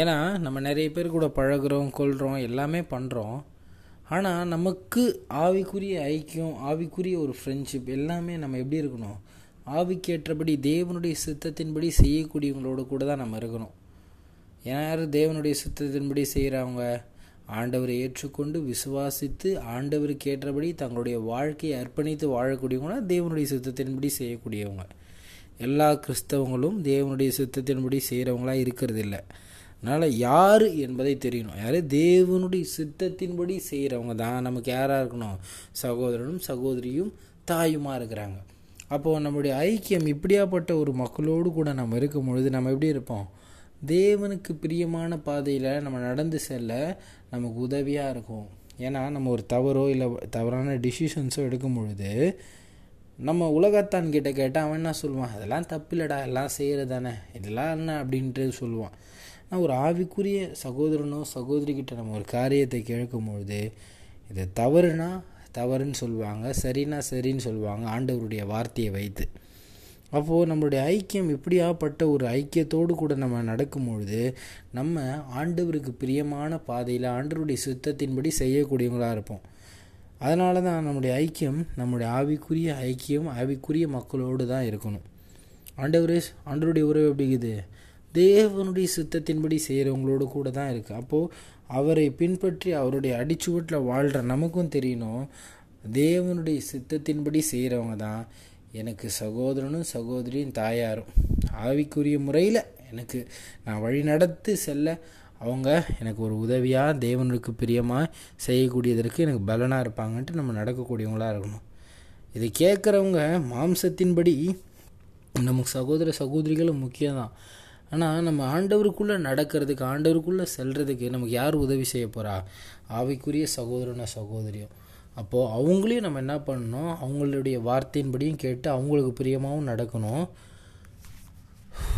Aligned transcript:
ஏன்னா 0.00 0.38
நம்ம 0.38 0.60
நிறைய 0.60 0.90
பேர் 0.90 1.08
கூட 1.14 1.26
பழகுறோம் 1.26 1.90
கொள்கிறோம் 1.90 2.36
எல்லாமே 2.36 2.80
பண்ணுறோம் 2.80 3.42
ஆனால் 4.08 4.46
நமக்கு 4.46 5.02
ஆவிக்குரிய 5.28 5.96
ஐக்கியம் 6.12 6.54
ஆவிக்குரிய 6.68 7.16
ஒரு 7.18 7.34
ஃப்ரெண்ட்ஷிப் 7.38 7.88
எல்லாமே 7.96 8.36
நம்ம 8.36 8.58
எப்படி 8.58 8.78
இருக்கணும்? 8.82 9.18
ஆவிக்கேற்றபடி 9.66 10.54
தேவனுடைய 10.68 11.16
சித்தத்தின்படி 11.24 11.90
செய்யக்கூடியவங்களோட 12.00 12.86
கூட 12.86 13.04
தான் 13.04 13.22
நம்ம 13.24 13.36
இருக்கணும். 13.38 13.74
யார் 14.64 15.02
தேவனுடைய 15.18 15.54
சித்தத்தின்படி 15.64 16.24
செய்கிறவங்க 16.34 17.02
ஆண்டவரை 17.60 17.98
ஏற்றுக்கொண்டு 18.06 18.72
விசுவாசித்து 18.72 19.50
ஆண்டவருக்கு 19.76 20.32
ஏற்றபடி 20.34 20.74
தங்களுடைய 20.74 21.18
வாழ்க்கையை 21.18 21.84
அர்ப்பணித்து 21.84 22.28
வாழக்கூடியவங்க 22.36 22.98
தேவனுடைய 23.14 23.46
சித்தத்தின்படி 23.54 24.10
செய்யக்கூடியவங்க. 24.18 24.86
எல்லா 25.58 26.00
கிறிஸ்தவங்களும் 26.06 26.80
தேவனுடைய 26.90 27.30
சித்தத்தின்படி 27.40 28.00
செய்கிறவங்களா 28.10 28.56
இருக்கிறதில்ல. 28.64 29.16
அதனால் 29.82 30.16
யார் 30.16 30.66
என்பதை 30.76 31.18
தெரியணும். 31.24 31.58
யார்? 31.62 31.78
தேவனுடைய 31.84 32.64
சித்தத்தின்படி 32.78 33.60
செய்கிறவங்க 33.70 34.14
தான். 34.14 34.42
நமக்கு 34.42 34.70
யாராக 34.72 35.04
இருக்கணும்? 35.04 35.38
சகோதரனும் 35.82 36.38
சகோதரியும் 36.38 37.12
தாயுமாக 37.50 37.98
இருக்கிறாங்க. 37.98 38.38
அப்போது 38.88 39.20
நம்முடைய 39.20 39.52
ஐக்கியம் 39.56 40.08
இப்படியாப்பட்ட 40.14 40.78
ஒரு 40.78 40.92
மக்களோடு 40.92 41.52
கூட 41.52 41.72
நம்ம 41.72 41.96
இருக்கும் 41.96 42.26
பொழுது 42.26 42.50
நம்ம 42.50 42.70
எப்படி 42.70 42.86
இருப்போம்? 42.86 43.26
தேவனுக்கு 43.86 44.52
பிரியமான 44.60 45.18
பாதையில் 45.18 45.80
நம்ம 45.80 45.98
நடந்து 45.98 46.38
செல்ல 46.38 47.00
நமக்கு 47.30 47.60
உதவியாக 47.60 48.10
இருக்கும். 48.10 48.46
ஏன்னா 48.78 49.10
நம்ம 49.10 49.30
ஒரு 49.30 49.44
தவறோ 49.52 49.88
இல்லை 49.88 50.08
தவறான 50.30 50.74
டிசிஷன்ஸோ 50.74 51.36
எடுக்கும் 51.36 51.74
பொழுது 51.74 52.40
நம்ம 53.18 53.48
உலகத்தான் 53.50 54.10
கிட்ட 54.10 54.32
கேட்டால் 54.32 54.64
அவன் 54.66 54.78
என்ன 54.80 54.92
சொல்லுவான்? 55.02 55.34
அதெல்லாம் 55.36 55.66
தப்பு 55.66 55.92
இல்லைடா 55.96 56.16
எல்லாம் 56.28 56.48
செய்கிறது 56.48 56.90
தானே 56.94 57.12
இதெல்லாம் 57.38 57.72
என்ன? 57.76 58.04
அப்படின்ட்டு 58.04 58.44
சொல்லுவான். 58.60 58.94
ஆனால் 59.48 59.62
ஒரு 59.64 59.74
ஆவிக்குரிய 59.86 60.38
சகோதரனோ 60.64 61.20
சகோதரிக்கிட்ட 61.34 61.98
நம்ம 61.98 62.14
ஒரு 62.14 62.26
காரியத்தை 62.36 62.82
கேட்கும் 62.82 63.28
பொழுது 63.30 63.60
இது 64.30 64.44
தவறுனா 64.60 65.10
தவறுன்னு 65.58 65.96
சொல்லுவாங்க 66.02 66.54
சரினா 66.62 66.98
சரின்னு 67.10 67.46
சொல்லுவாங்க 67.46 67.84
ஆண்டவருடைய 67.94 68.42
வார்த்தையை 68.46 68.92
வைத்து. 68.92 69.24
அப்போது 70.10 70.48
நம்மளுடைய 70.50 70.80
ஐக்கியம் 70.94 71.30
இப்படியாப்பட்ட 71.34 72.02
ஒரு 72.14 72.24
ஐக்கியத்தோடு 72.26 72.92
கூட 72.92 73.14
நம்ம 73.14 73.42
நடக்கும்பொழுது 73.42 74.34
நம்ம 74.78 75.04
ஆண்டவருக்கு 75.40 75.92
பிரியமான 76.02 76.58
பாதையில் 76.58 77.08
ஆண்டவருடைய 77.16 77.58
சுத்தத்தின்படி 77.66 78.30
செய்யக்கூடியவங்களாக 78.38 79.10
இருப்போம். 79.10 79.42
அதனால 80.24 80.54
தான் 80.66 80.84
நம்முடைய 80.86 81.12
ஐக்கியம் 81.24 81.60
நம்முடைய 81.80 82.08
ஆவிக்குரிய 82.18 82.74
ஐக்கியம் 82.90 83.28
ஆவிக்குரிய 83.40 83.86
மக்களோடு 83.96 84.44
தான் 84.52 84.66
இருக்கணும். 84.70 85.06
ஆண்டவரே 85.82 86.18
ஆண்டவருடைய 86.50 86.86
உறவு 86.90 87.08
எப்படிங்குது 87.12 87.54
தேவனுடைய 88.14 88.86
சித்தத்தின்படி 88.96 89.56
செய்கிறவங்களோடு 89.66 90.24
கூட 90.34 90.48
தான் 90.58 90.70
இருக்குது 90.72 90.98
அப்போது 91.00 91.30
அவரை 91.78 92.06
பின்பற்றி 92.20 92.70
அவருடைய 92.80 93.12
அடிச்சுவட்டில் 93.22 93.86
வாழ்கிற 93.90 94.20
நமக்கும் 94.32 94.72
தெரியணும். 94.76 95.22
தேவனுடைய 96.00 96.58
சித்தத்தின்படி 96.70 97.40
செய்கிறவங்க 97.52 97.96
தான் 98.06 98.22
எனக்கு 98.80 99.06
சகோதரனும் 99.22 99.88
சகோதரியும் 99.94 100.54
தாயாரும். 100.60 101.10
ஆவிக்குரிய 101.64 102.18
முறையில் 102.26 102.60
எனக்கு 102.90 103.18
நான் 103.64 103.82
வழி 103.84 104.00
நடத்து 104.10 104.52
செல்ல 104.66 104.98
அவங்க 105.42 105.68
எனக்கு 106.00 106.20
ஒரு 106.26 106.34
உதவியாக 106.44 106.98
தேவனுக்கு 107.06 107.50
பிரியமாக 107.62 108.10
செய்யக்கூடியதற்கு 108.46 109.24
எனக்கு 109.26 109.42
பலனாக 109.50 109.84
இருப்பாங்கன்ட்டு 109.84 110.38
நம்ம 110.40 110.54
நடக்கக்கூடியவங்களாக 110.60 111.32
இருக்கணும். 111.34 111.64
இதை 112.36 112.48
கேட்குறவங்க 112.60 113.20
மாம்சத்தின்படி 113.52 114.34
நமக்கு 115.48 115.70
சகோதர 115.78 116.12
சகோதரிகளும் 116.20 116.82
முக்கியம்தான். 116.84 117.34
ஆனால் 117.94 118.26
நம்ம 118.26 118.42
ஆண்டவருக்குள்ளே 118.54 119.16
நடக்கிறதுக்கு 119.28 119.84
ஆண்டவருக்குள்ளே 119.92 120.44
செல்கிறதுக்கு 120.56 121.06
நமக்கு 121.14 121.34
யார் 121.40 121.56
உதவி 121.64 121.86
செய்ய 121.92 122.06
போகிறா 122.06 122.36
ஆவிக்குரிய 122.98 123.46
சகோதரன 123.56 124.06
சகோதரியும் 124.14 124.72
அப்போது 125.20 125.50
அவங்களையும் 125.56 126.06
நம்ம 126.06 126.20
என்ன 126.24 126.34
பண்ணணும்? 126.46 126.92
அவங்களுடைய 127.02 127.56
வார்த்தையின்படியும் 127.68 128.40
கேட்டு 128.44 128.68
அவங்களுக்கு 128.74 129.12
பிரியமாகவும் 129.18 129.68
நடக்கணும். 129.72 130.24